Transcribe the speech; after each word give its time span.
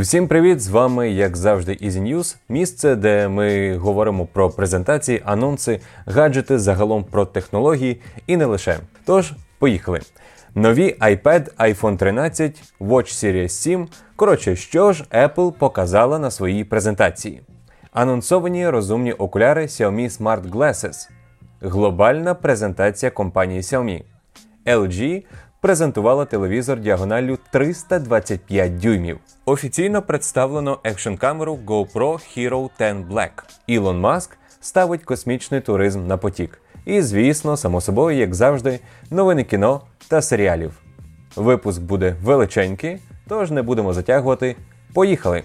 Всім 0.00 0.28
привіт! 0.28 0.60
З 0.60 0.68
вами, 0.68 1.10
як 1.10 1.36
завжди, 1.36 1.72
Easy 1.72 2.02
News, 2.02 2.36
місце, 2.48 2.96
де 2.96 3.28
ми 3.28 3.76
говоримо 3.76 4.26
про 4.26 4.50
презентації, 4.50 5.22
анонси, 5.24 5.80
гаджети, 6.06 6.58
загалом 6.58 7.04
про 7.04 7.24
технології 7.24 8.00
і 8.26 8.36
не 8.36 8.44
лише. 8.44 8.78
Тож, 9.04 9.32
поїхали. 9.58 10.00
Нові 10.54 10.96
iPad, 11.00 11.54
iPhone 11.56 11.96
13, 11.96 12.62
Watch 12.80 13.24
Series 13.24 13.48
7. 13.48 13.88
Коротше, 14.16 14.56
що 14.56 14.92
ж 14.92 15.04
Apple 15.12 15.52
показала 15.52 16.18
на 16.18 16.30
своїй 16.30 16.64
презентації. 16.64 17.40
Анонсовані 17.92 18.68
розумні 18.68 19.12
окуляри 19.12 19.62
Xiaomi 19.62 20.22
Smart 20.22 20.50
Glasses, 20.50 21.08
глобальна 21.60 22.34
презентація 22.34 23.10
компанії 23.10 23.60
Xiaomi. 23.60 24.02
LG 24.66 25.24
презентувала 25.66 26.24
телевізор 26.24 26.80
діагоналлю 26.80 27.38
325 27.50 28.78
дюймів. 28.78 29.18
Офіційно 29.44 30.02
представлено 30.02 30.78
екшн-камеру 30.84 31.58
GoPro 31.66 31.94
Hero 31.94 32.70
10 32.78 32.96
Black. 32.96 33.30
Ілон 33.66 34.00
Маск 34.00 34.36
ставить 34.60 35.04
космічний 35.04 35.60
туризм 35.60 36.06
на 36.06 36.16
потік. 36.16 36.60
І, 36.84 37.02
звісно, 37.02 37.56
само 37.56 37.80
собою, 37.80 38.16
як 38.16 38.34
завжди, 38.34 38.80
новини 39.10 39.44
кіно 39.44 39.80
та 40.08 40.22
серіалів. 40.22 40.72
Випуск 41.36 41.82
буде 41.82 42.16
величенький, 42.22 42.98
тож 43.28 43.50
не 43.50 43.62
будемо 43.62 43.92
затягувати. 43.92 44.56
Поїхали! 44.94 45.42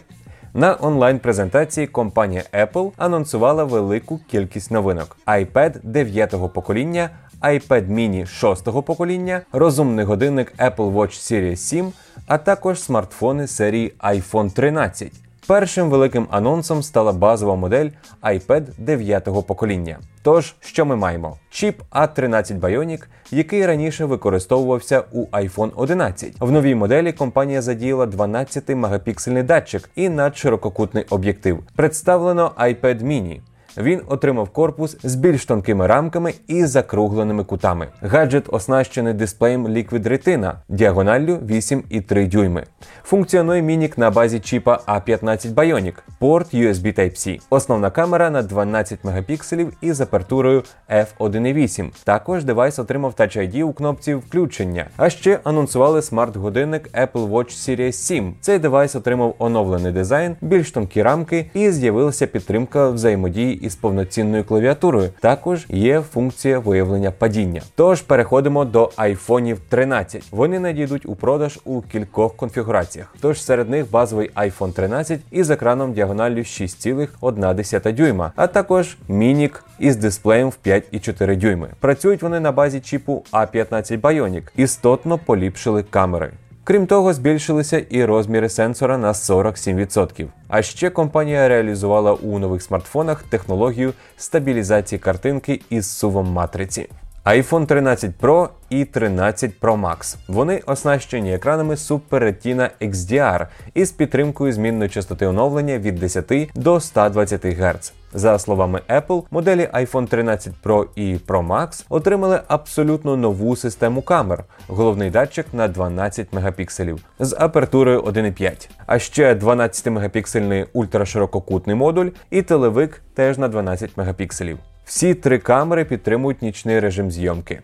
На 0.53 0.77
онлайн-презентації 0.79 1.87
компанія 1.87 2.43
Apple 2.53 2.91
анонсувала 2.97 3.63
велику 3.63 4.19
кількість 4.31 4.71
новинок: 4.71 5.17
iPad 5.27 5.91
9-го 5.91 6.49
покоління, 6.49 7.09
iPad 7.41 7.89
mini 7.91 8.43
6-го 8.43 8.83
покоління, 8.83 9.41
розумний 9.51 10.05
годинник 10.05 10.53
Apple 10.57 10.93
Watch 10.93 11.33
Series 11.33 11.55
7, 11.55 11.91
а 12.27 12.37
також 12.37 12.81
смартфони 12.81 13.47
серії 13.47 13.93
iPhone 13.99 14.51
13. 14.51 15.11
Першим 15.47 15.89
великим 15.89 16.27
анонсом 16.31 16.83
стала 16.83 17.11
базова 17.11 17.55
модель 17.55 17.89
iPad 18.23 18.63
9-го 18.85 19.43
покоління. 19.43 19.99
Тож, 20.23 20.55
що 20.59 20.85
ми 20.85 20.95
маємо? 20.95 21.37
Чіп 21.49 21.81
A13 21.91 22.59
Bionic, 22.59 23.03
який 23.31 23.65
раніше 23.65 24.05
використовувався 24.05 25.03
у 25.11 25.25
iPhone 25.25 25.71
11. 25.75 26.33
В 26.39 26.51
новій 26.51 26.75
моделі 26.75 27.11
компанія 27.13 27.61
задіяла 27.61 28.05
12-мегапіксельний 28.05 29.43
датчик 29.43 29.89
і 29.95 30.09
надширококутний 30.09 31.05
об'єктив. 31.09 31.59
Представлено 31.75 32.51
iPad 32.57 33.03
mini. 33.03 33.39
Він 33.77 34.01
отримав 34.07 34.49
корпус 34.49 34.97
з 35.03 35.15
більш 35.15 35.45
тонкими 35.45 35.87
рамками 35.87 36.33
і 36.47 36.65
закругленими 36.65 37.43
кутами. 37.43 37.87
Гаджет 38.01 38.45
оснащений 38.47 39.13
дисплеєм 39.13 39.67
Liquid 39.67 40.07
Retina 40.07 40.53
діагоналлю 40.69 41.35
8,3 41.35 42.29
дюйми. 42.29 42.63
Функціонує 43.03 43.61
мінік 43.61 43.97
на 43.97 44.11
базі 44.11 44.39
чіпа 44.39 44.79
A15 44.87 45.53
Bionic, 45.53 45.93
порт 46.19 46.53
USB 46.53 46.99
Type-C. 46.99 47.39
Основна 47.49 47.89
камера 47.89 48.29
на 48.29 48.41
12 48.41 49.03
мегапікселів 49.03 49.73
із 49.81 50.01
апертурою 50.01 50.63
f1.8. 50.89 51.89
Також 52.03 52.43
девайс 52.43 52.79
отримав 52.79 53.13
Touch 53.17 53.37
ID 53.37 53.63
у 53.63 53.73
кнопці 53.73 54.13
включення. 54.13 54.85
А 54.97 55.09
ще 55.09 55.39
анонсували 55.43 56.01
смарт-годинник 56.01 56.91
Apple 56.91 57.29
Watch 57.29 57.77
Series 57.77 57.91
7. 57.91 58.33
Цей 58.41 58.59
девайс 58.59 58.95
отримав 58.95 59.35
оновлений 59.39 59.91
дизайн, 59.91 60.35
більш 60.41 60.71
тонкі 60.71 61.03
рамки 61.03 61.45
і 61.53 61.71
з'явилася 61.71 62.27
підтримка 62.27 62.89
взаємодії 62.89 63.60
із 63.61 63.75
повноцінною 63.75 64.43
клавіатурою. 64.43 65.09
Також 65.19 65.65
є 65.69 66.01
функція 66.01 66.59
виявлення 66.59 67.11
падіння. 67.11 67.61
Тож 67.75 68.01
переходимо 68.01 68.65
до 68.65 68.91
айфонів 68.95 69.59
13. 69.69 70.23
Вони 70.31 70.59
надійдуть 70.59 71.05
у 71.05 71.15
продаж 71.15 71.59
у 71.65 71.81
кількох 71.81 72.35
конфігураціях. 72.35 73.15
Тож 73.21 73.43
серед 73.43 73.69
них 73.69 73.91
базовий 73.91 74.31
iPhone 74.35 74.73
13 74.73 75.19
із 75.31 75.49
екраном 75.49 75.93
діагоналлю 75.93 76.39
6,1 76.39 77.93
дюйма, 77.93 78.31
а 78.35 78.47
також 78.47 78.97
мінік 79.07 79.63
із 79.79 79.95
дисплеєм 79.95 80.49
в 80.49 80.57
5,4 80.65 81.37
дюйми. 81.37 81.69
Працюють 81.79 82.21
вони 82.21 82.39
на 82.39 82.51
базі 82.51 82.79
чіпу 82.79 83.23
A15 83.31 84.01
Bionic. 84.01 84.43
Істотно 84.55 85.17
поліпшили 85.17 85.83
камери. 85.83 86.31
Крім 86.71 86.87
того, 86.87 87.13
збільшилися 87.13 87.79
і 87.89 88.05
розміри 88.05 88.49
сенсора 88.49 88.97
на 88.97 89.13
47%. 89.13 90.27
А 90.47 90.61
ще 90.61 90.89
компанія 90.89 91.47
реалізувала 91.47 92.13
у 92.13 92.39
нових 92.39 92.61
смартфонах 92.61 93.23
технологію 93.23 93.93
стабілізації 94.17 94.99
картинки 94.99 95.61
із 95.69 95.97
сувом 95.97 96.31
матриці 96.31 96.89
iPhone 97.25 97.65
13 97.65 98.11
Pro 98.21 98.49
і 98.69 98.85
13 98.85 99.51
Pro 99.61 99.81
Max. 99.81 100.17
Вони 100.27 100.61
оснащені 100.65 101.33
екранами 101.33 101.75
Super 101.75 102.09
Retina 102.09 102.69
XDR 102.81 103.47
із 103.73 103.91
підтримкою 103.91 104.53
змінної 104.53 104.89
частоти 104.89 105.25
оновлення 105.25 105.77
від 105.77 105.95
10 105.95 106.51
до 106.55 106.79
120 106.79 107.45
Гц. 107.45 107.93
За 108.13 108.39
словами 108.39 108.81
Apple, 108.89 109.23
моделі 109.31 109.69
iPhone 109.73 110.07
13 110.07 110.53
Pro 110.63 110.85
і 110.95 111.15
Pro 111.27 111.47
Max 111.47 111.85
отримали 111.89 112.41
абсолютно 112.47 113.17
нову 113.17 113.55
систему 113.55 114.01
камер, 114.01 114.43
головний 114.67 115.09
датчик 115.09 115.45
на 115.53 115.67
12 115.67 116.33
мегапікселів 116.33 116.99
з 117.19 117.35
апертурою 117.39 118.01
1,5, 118.01 118.69
а 118.85 118.99
ще 118.99 119.33
12-мегапіксельний 119.35 120.65
ультраширококутний 120.73 121.75
модуль 121.75 122.09
і 122.29 122.41
телевик 122.41 123.01
теж 123.13 123.37
на 123.37 123.47
12 123.47 123.97
мегапікселів. 123.97 124.57
Всі 124.91 125.13
три 125.13 125.39
камери 125.39 125.85
підтримують 125.85 126.41
нічний 126.41 126.79
режим 126.79 127.11
зйомки. 127.11 127.61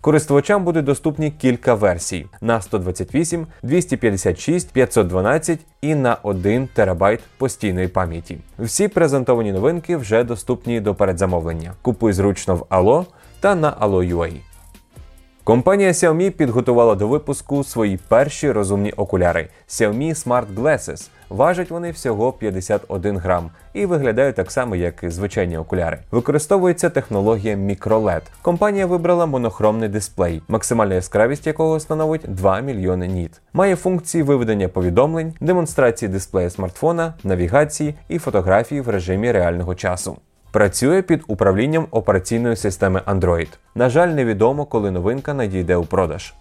Користувачам 0.00 0.64
буде 0.64 0.82
доступні 0.82 1.30
кілька 1.30 1.74
версій 1.74 2.26
на 2.40 2.60
128, 2.60 3.46
256, 3.62 4.72
512 4.72 5.58
і 5.80 5.94
на 5.94 6.16
1 6.22 6.68
терабайт 6.74 7.20
постійної 7.38 7.88
пам'яті. 7.88 8.38
Всі 8.58 8.88
презентовані 8.88 9.52
новинки 9.52 9.96
вже 9.96 10.24
доступні 10.24 10.80
до 10.80 10.94
передзамовлення. 10.94 11.72
Купуй 11.82 12.12
зручно 12.12 12.56
в 12.56 12.60
Allo 12.60 13.06
та 13.40 13.54
на 13.54 13.72
Allo.ua. 13.72 14.32
Компанія 15.48 15.92
Xiaomi 15.92 16.30
підготувала 16.30 16.94
до 16.94 17.08
випуску 17.08 17.64
свої 17.64 17.98
перші 18.08 18.52
розумні 18.52 18.92
окуляри 18.92 19.48
Xiaomi 19.68 20.24
Smart 20.24 20.46
Glasses. 20.56 21.08
Важать 21.28 21.70
вони 21.70 21.90
всього 21.90 22.32
51 22.32 23.18
грам 23.18 23.50
і 23.72 23.86
виглядають 23.86 24.36
так 24.36 24.50
само, 24.50 24.76
як 24.76 25.02
і 25.02 25.08
звичайні 25.08 25.58
окуляри. 25.58 25.98
Використовується 26.10 26.90
технологія 26.90 27.56
MicroLED. 27.56 28.20
Компанія 28.42 28.86
вибрала 28.86 29.26
монохромний 29.26 29.88
дисплей, 29.88 30.42
максимальна 30.48 30.94
яскравість 30.94 31.46
якого 31.46 31.80
становить 31.80 32.24
2 32.28 32.60
мільйони 32.60 33.06
ніт. 33.06 33.40
Має 33.52 33.76
функції 33.76 34.22
виведення 34.22 34.68
повідомлень, 34.68 35.34
демонстрації 35.40 36.08
дисплея 36.08 36.50
смартфона, 36.50 37.14
навігації 37.24 37.94
і 38.08 38.18
фотографії 38.18 38.80
в 38.80 38.88
режимі 38.88 39.32
реального 39.32 39.74
часу. 39.74 40.16
Працює 40.50 41.02
під 41.02 41.22
управлінням 41.26 41.86
операційної 41.90 42.56
системи 42.56 43.00
Android. 43.06 43.48
На 43.74 43.88
жаль, 43.88 44.08
невідомо, 44.08 44.64
коли 44.64 44.90
новинка 44.90 45.34
надійде 45.34 45.76
у 45.76 45.84
продаж. 45.84 46.34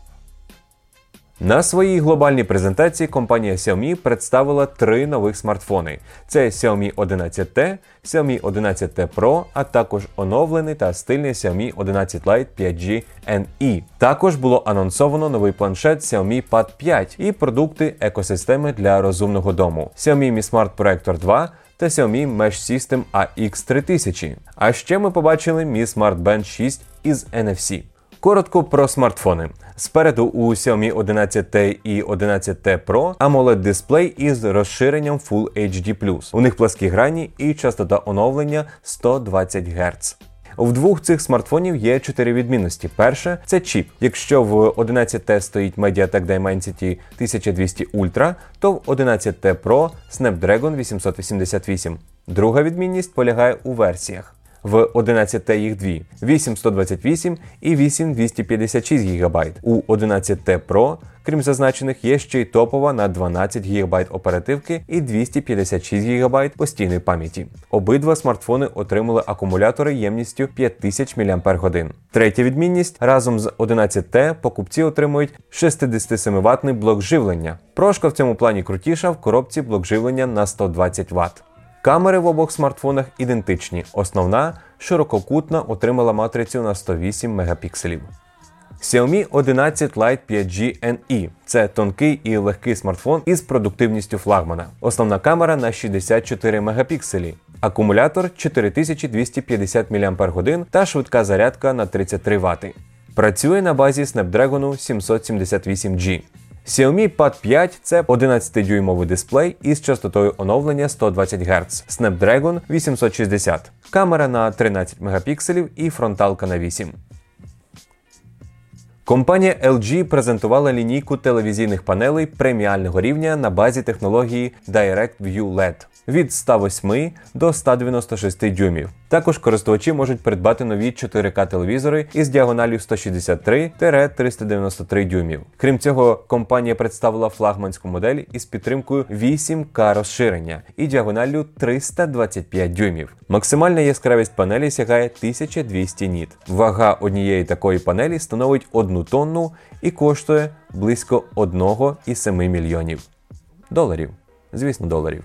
На 1.39 1.63
своїй 1.63 1.99
глобальній 1.99 2.43
презентації 2.43 3.07
компанія 3.07 3.53
Xiaomi 3.53 3.95
представила 3.95 4.65
три 4.65 5.07
нових 5.07 5.37
смартфони: 5.37 5.99
це 6.27 6.45
Xiaomi 6.45 6.93
11T, 6.93 7.77
Xiaomi 8.05 8.41
11T 8.41 9.07
Pro, 9.15 9.43
а 9.53 9.63
також 9.63 10.07
оновлений 10.15 10.75
та 10.75 10.93
стильний 10.93 11.31
Xiaomi 11.31 11.73
11 11.75 12.23
Lite 12.23 12.45
5G 12.59 13.03
NE. 13.27 13.83
Також 13.97 14.35
було 14.35 14.63
анонсовано 14.65 15.29
новий 15.29 15.51
планшет 15.51 15.99
Xiaomi 15.99 16.43
Pad 16.49 16.67
5 16.77 17.15
і 17.19 17.31
продукти 17.31 17.95
екосистеми 17.99 18.73
для 18.73 19.01
розумного 19.01 19.53
дому 19.53 19.91
Xiaomi 19.95 20.33
Mi 20.33 20.51
Smart 20.51 20.69
Projector 20.77 21.17
2 21.17 21.49
та 21.77 21.85
Xiaomi 21.85 22.37
Mesh 22.37 22.79
System 22.79 23.03
AX3000. 23.13 24.35
А 24.55 24.73
ще 24.73 24.97
ми 24.97 25.11
побачили 25.11 25.65
Mi 25.65 25.85
Smart 25.85 26.15
Band 26.15 26.43
6 26.43 26.81
із 27.03 27.25
NFC. 27.25 27.83
Коротко 28.19 28.63
про 28.63 28.87
смартфони. 28.87 29.49
Спереду 29.75 30.25
у 30.25 30.49
Xiaomi 30.49 30.93
11T 30.93 31.79
і 31.83 32.03
11T 32.03 32.79
Pro 32.85 33.15
amoled 33.15 33.55
дисплей 33.55 34.13
із 34.17 34.43
розширенням 34.43 35.17
Full 35.17 35.45
HD+. 35.53 36.29
У 36.33 36.41
них 36.41 36.55
пласкі 36.55 36.87
грані 36.87 37.29
і 37.37 37.53
частота 37.53 38.01
оновлення 38.05 38.65
120 38.81 39.67
Гц. 39.67 40.17
В 40.57 40.71
двох 40.71 41.01
цих 41.01 41.21
смартфонів 41.21 41.75
є 41.75 41.99
чотири 41.99 42.33
відмінності. 42.33 42.89
Перше 42.95 43.37
це 43.45 43.59
чіп. 43.59 43.89
Якщо 43.99 44.43
в 44.43 44.53
11T 44.69 45.41
стоїть 45.41 45.77
Mediatek 45.77 46.25
Dimensity 46.25 46.97
1200 47.15 47.85
Ultra, 47.85 48.35
то 48.59 48.71
в 48.71 48.79
11T 48.85 49.55
Pro 49.55 49.89
Snapdragon 50.11 50.75
888. 50.75 51.97
Друга 52.27 52.63
відмінність 52.63 53.13
полягає 53.13 53.57
у 53.63 53.73
версіях. 53.73 54.35
В 54.63 54.83
11T 54.83 55.57
їх 55.57 55.75
дві 55.75 56.05
8128 56.23 57.37
і 57.61 57.75
8256 57.75 59.05
ГБ. 59.05 59.45
У 59.61 59.81
11T 59.81 60.59
Pro, 60.67 60.97
крім 61.27 61.41
зазначених, 61.41 62.05
є 62.05 62.19
ще 62.19 62.41
й 62.41 62.45
топова 62.45 62.93
на 62.93 63.07
12 63.07 63.67
ГБ 63.67 64.05
оперативки 64.09 64.83
і 64.87 65.01
256 65.01 66.07
ГБ 66.07 66.49
постійної 66.57 66.99
пам'яті. 66.99 67.47
Обидва 67.71 68.15
смартфони 68.15 68.65
отримали 68.65 69.23
акумулятори 69.25 69.95
ємністю 69.95 70.47
5000 70.47 71.17
мАч. 71.17 71.85
Третя 72.11 72.43
відмінність 72.43 72.97
разом 72.99 73.39
з 73.39 73.47
11T 73.47 74.35
покупці 74.41 74.83
отримують 74.83 75.33
67 75.49 76.41
ватний 76.41 76.73
блок 76.73 77.01
живлення. 77.01 77.57
Прошка 77.73 78.07
в 78.07 78.11
цьому 78.11 78.35
плані 78.35 78.63
крутіша 78.63 79.09
в 79.09 79.21
коробці 79.21 79.61
блок 79.61 79.85
живлення 79.85 80.27
на 80.27 80.47
120 80.47 81.11
Вт. 81.11 81.43
Камери 81.81 82.19
в 82.19 82.25
обох 82.25 82.51
смартфонах 82.51 83.05
ідентичні. 83.17 83.85
Основна 83.93 84.53
ширококутна 84.77 85.61
отримала 85.61 86.13
матрицю 86.13 86.63
на 86.63 86.75
108 86.75 87.31
мегапікселів. 87.31 88.01
Xiaomi 88.81 89.25
11 89.31 89.97
Lite 89.97 90.19
5G 90.29 90.79
NE– 90.81 91.29
це 91.45 91.67
тонкий 91.67 92.19
і 92.23 92.37
легкий 92.37 92.75
смартфон 92.75 93.21
із 93.25 93.41
продуктивністю 93.41 94.17
флагмана. 94.17 94.65
Основна 94.81 95.19
камера 95.19 95.55
на 95.55 95.71
64 95.71 96.61
мегапікселі, 96.61 97.33
акумулятор 97.59 98.29
4250 98.35 99.91
мАч 99.91 100.67
та 100.71 100.85
швидка 100.85 101.23
зарядка 101.23 101.73
на 101.73 101.85
33 101.85 102.37
Вт. 102.37 102.65
Працює 103.15 103.61
на 103.61 103.73
базі 103.73 104.03
Snapdragon 104.03 104.61
778G. 104.61 106.21
Xiaomi 106.67 107.15
Pad 107.15 107.41
5 107.41 107.79
це 107.83 108.01
11-дюймовий 108.01 109.05
дисплей 109.05 109.55
із 109.61 109.81
частотою 109.81 110.33
оновлення 110.37 110.89
120 110.89 111.41
Гц, 111.41 111.85
Snapdragon 111.89 112.61
860, 112.69 113.71
камера 113.89 114.27
на 114.27 114.51
13 114.51 115.01
мегапікселів 115.01 115.69
і 115.75 115.89
фронталка 115.89 116.47
на 116.47 116.59
8. 116.59 116.93
Компанія 119.07 119.55
LG 119.63 120.03
презентувала 120.03 120.73
лінійку 120.73 121.17
телевізійних 121.17 121.83
панелей 121.83 122.25
преміального 122.25 123.01
рівня 123.01 123.35
на 123.35 123.49
базі 123.49 123.81
технології 123.81 124.53
DirectView 124.67 125.53
LED 125.53 125.85
від 126.07 126.33
108 126.33 127.11
до 127.33 127.53
196 127.53 128.53
дюймів. 128.53 128.89
Також 129.09 129.37
користувачі 129.37 129.93
можуть 129.93 130.21
придбати 130.21 130.65
нові 130.65 130.85
4К 130.85 131.47
телевізори 131.47 132.05
із 132.13 132.29
діагоналю 132.29 132.73
163-393 132.73 135.07
дюймів. 135.07 135.41
Крім 135.57 135.79
цього, 135.79 136.23
компанія 136.27 136.75
представила 136.75 137.29
флагманську 137.29 137.87
модель 137.87 138.23
із 138.31 138.45
підтримкою 138.45 139.03
8К 139.03 139.93
розширення 139.93 140.61
і 140.77 140.87
діагоналлю 140.87 141.45
325 141.57 142.73
дюймів. 142.73 143.15
Максимальна 143.29 143.81
яскравість 143.81 144.35
панелі 144.35 144.71
сягає 144.71 145.05
1200 145.05 146.07
ніт. 146.07 146.29
Вага 146.47 146.93
однієї 146.93 147.43
такої 147.43 147.79
панелі 147.79 148.19
становить 148.19 148.67
1 148.71 149.03
тонну 149.03 149.51
і 149.81 149.91
коштує 149.91 150.49
близько 150.73 151.23
1,7 151.35 152.47
мільйонів 152.47 153.01
доларів. 153.69 154.09
Звісно, 154.53 154.87
доларів. 154.87 155.23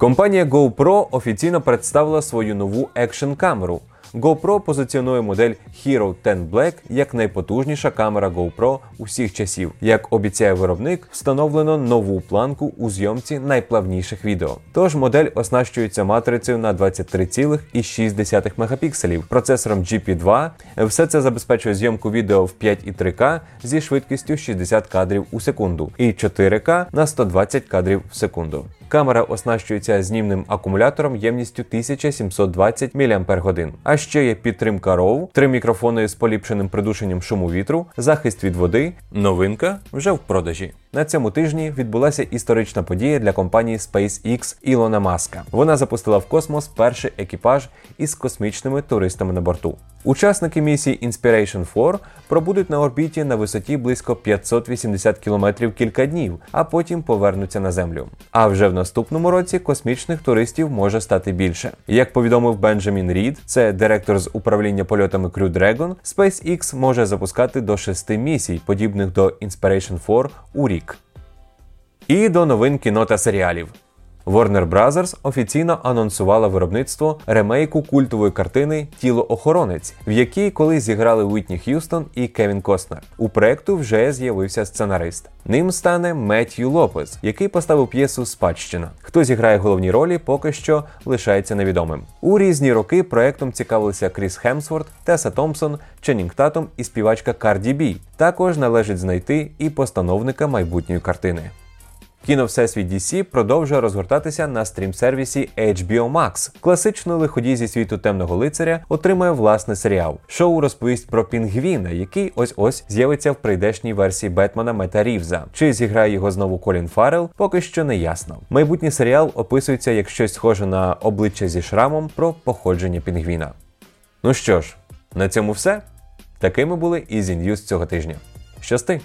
Компанія 0.00 0.44
GoPro 0.44 1.06
офіційно 1.10 1.60
представила 1.60 2.22
свою 2.22 2.54
нову 2.54 2.88
екшн 2.94 3.32
камеру. 3.32 3.80
GoPro 4.14 4.60
позиціонує 4.60 5.20
модель 5.20 5.54
Hero 5.74 6.14
10 6.24 6.38
Black 6.38 6.72
як 6.88 7.14
найпотужніша 7.14 7.90
камера 7.90 8.28
GoPro 8.28 8.78
усіх 8.98 9.32
часів. 9.32 9.72
Як 9.80 10.12
обіцяє 10.12 10.52
виробник, 10.52 11.08
встановлено 11.10 11.78
нову 11.78 12.20
планку 12.20 12.72
у 12.76 12.90
зйомці 12.90 13.38
найплавніших 13.38 14.24
відео. 14.24 14.56
Тож 14.72 14.94
модель 14.94 15.26
оснащується 15.34 16.04
матрицею 16.04 16.58
на 16.58 16.74
23,6 16.74 18.52
мегапікселів, 18.56 19.24
процесором 19.28 19.78
GP2. 19.80 20.50
Все 20.76 21.06
це 21.06 21.20
забезпечує 21.20 21.74
зйомку 21.74 22.10
відео 22.10 22.44
в 22.44 22.54
5,3К 22.62 23.40
зі 23.62 23.80
швидкістю 23.80 24.36
60 24.36 24.86
кадрів 24.86 25.26
у 25.30 25.40
секунду 25.40 25.90
і 25.98 26.06
4К 26.06 26.86
на 26.92 27.06
120 27.06 27.64
кадрів 27.64 28.02
в 28.10 28.16
секунду. 28.16 28.64
Камера 28.90 29.22
оснащується 29.22 30.02
знімним 30.02 30.44
акумулятором 30.48 31.16
ємністю 31.16 31.62
1720 31.68 32.94
мАч. 32.94 33.68
А 33.82 33.96
ще 33.96 34.24
є 34.24 34.34
підтримка 34.34 34.96
RAW, 34.96 35.28
три 35.32 35.48
мікрофони 35.48 36.08
з 36.08 36.14
поліпшеним 36.14 36.68
придушенням 36.68 37.22
шуму 37.22 37.50
вітру, 37.50 37.86
захист 37.96 38.44
від 38.44 38.56
води. 38.56 38.92
Новинка 39.12 39.78
вже 39.92 40.12
в 40.12 40.18
продажі. 40.18 40.72
На 40.92 41.04
цьому 41.04 41.30
тижні 41.30 41.72
відбулася 41.78 42.22
історична 42.22 42.82
подія 42.82 43.18
для 43.18 43.32
компанії 43.32 43.76
SpaceX 43.76 44.56
Ілона 44.62 45.00
Маска. 45.00 45.42
Вона 45.50 45.76
запустила 45.76 46.18
в 46.18 46.26
космос 46.26 46.68
перший 46.68 47.12
екіпаж 47.18 47.68
із 47.98 48.14
космічними 48.14 48.82
туристами 48.82 49.32
на 49.32 49.40
борту. 49.40 49.76
Учасники 50.04 50.62
місії 50.62 50.98
Inspiration 51.02 51.74
4 51.74 51.98
пробудуть 52.28 52.70
на 52.70 52.80
орбіті 52.80 53.24
на 53.24 53.36
висоті 53.36 53.76
близько 53.76 54.16
580 54.16 55.18
км 55.18 55.46
кілька 55.78 56.06
днів, 56.06 56.38
а 56.52 56.64
потім 56.64 57.02
повернуться 57.02 57.60
на 57.60 57.72
землю. 57.72 58.08
А 58.30 58.46
вже 58.46 58.68
в 58.68 58.74
наступному 58.74 59.30
році 59.30 59.58
космічних 59.58 60.20
туристів 60.22 60.70
може 60.70 61.00
стати 61.00 61.32
більше. 61.32 61.70
Як 61.86 62.12
повідомив 62.12 62.58
Бенджамін 62.58 63.12
Рід, 63.12 63.38
це 63.46 63.72
директор 63.72 64.18
з 64.18 64.30
управління 64.32 64.84
польотами 64.84 65.28
Crew 65.28 65.52
Dragon, 65.52 65.94
SpaceX 66.04 66.76
може 66.76 67.06
запускати 67.06 67.60
до 67.60 67.76
шести 67.76 68.18
місій, 68.18 68.60
подібних 68.66 69.12
до 69.12 69.26
Inspiration 69.28 70.06
4 70.06 70.28
у 70.54 70.68
рік. 70.68 70.79
І 72.10 72.28
до 72.28 72.46
новин 72.46 72.78
кіно 72.78 73.04
та 73.04 73.18
серіалів. 73.18 73.68
Warner 74.26 74.68
Bros. 74.68 75.16
офіційно 75.22 75.78
анонсувала 75.82 76.48
виробництво 76.48 77.18
ремейку 77.26 77.82
культової 77.82 78.32
картини 78.32 78.88
Тіло-охоронець, 79.02 79.94
в 80.06 80.10
якій 80.10 80.50
колись 80.50 80.82
зіграли 80.82 81.24
Уітні 81.24 81.58
Х'юстон 81.58 82.06
і 82.14 82.28
Кевін 82.28 82.62
Костнер. 82.62 83.02
У 83.18 83.28
проекту 83.28 83.76
вже 83.76 84.12
з'явився 84.12 84.66
сценарист. 84.66 85.30
Ним 85.44 85.72
стане 85.72 86.14
Меттью 86.14 86.70
Лопес, 86.70 87.18
який 87.22 87.48
поставив 87.48 87.88
п'єсу 87.88 88.26
Спадщина. 88.26 88.90
Хто 89.02 89.24
зіграє 89.24 89.58
головні 89.58 89.90
ролі, 89.90 90.18
поки 90.18 90.52
що 90.52 90.84
лишається 91.04 91.54
невідомим. 91.54 92.02
У 92.20 92.38
різні 92.38 92.72
роки 92.72 93.02
проектом 93.02 93.52
цікавилися 93.52 94.08
Кріс 94.08 94.36
Хемсворт, 94.36 94.86
Теса 95.04 95.30
Томпсон, 95.30 95.78
Ченнінг 96.00 96.34
Татум 96.34 96.66
і 96.76 96.84
співачка 96.84 97.32
Карді 97.32 97.72
Бі. 97.72 97.96
Також 98.16 98.56
належить 98.56 98.98
знайти 98.98 99.50
і 99.58 99.70
постановника 99.70 100.46
майбутньої 100.46 101.00
картини. 101.00 101.42
Кіно 102.26 102.44
Всесвіт 102.44 102.92
DC 102.92 103.22
продовжує 103.22 103.80
розгортатися 103.80 104.46
на 104.46 104.64
стрім-сервісі 104.64 105.48
HBO 105.58 106.12
Max. 106.12 106.50
Класичний 106.60 107.16
лиходій 107.16 107.56
зі 107.56 107.68
світу 107.68 107.98
темного 107.98 108.36
лицаря 108.36 108.80
отримає 108.88 109.32
власний 109.32 109.76
серіал. 109.76 110.18
Шоу 110.26 110.60
розповість 110.60 111.10
про 111.10 111.24
Пінгвіна, 111.24 111.90
який 111.90 112.32
ось 112.34 112.54
ось 112.56 112.84
з'явиться 112.88 113.32
в 113.32 113.36
прийдешній 113.36 113.92
версії 113.92 114.30
Бетмена 114.30 114.72
Мета 114.72 115.02
Рівза. 115.02 115.44
Чи 115.52 115.72
зіграє 115.72 116.12
його 116.12 116.30
знову 116.30 116.58
Колін 116.58 116.88
Фаррелл, 116.88 117.30
поки 117.36 117.60
що 117.60 117.84
не 117.84 117.96
ясно. 117.96 118.38
Майбутній 118.50 118.90
серіал 118.90 119.30
описується 119.34 119.90
як 119.90 120.08
щось 120.08 120.34
схоже 120.34 120.66
на 120.66 120.92
обличчя 120.92 121.48
зі 121.48 121.62
шрамом 121.62 122.10
про 122.14 122.32
походження 122.32 123.00
Пінгвіна. 123.00 123.52
Ну 124.22 124.34
що 124.34 124.60
ж, 124.60 124.76
на 125.14 125.28
цьому 125.28 125.52
все. 125.52 125.82
Такими 126.38 126.76
були 126.76 126.98
Easy 126.98 127.46
News 127.46 127.56
цього 127.56 127.86
тижня. 127.86 128.14
Щасти! 128.60 129.00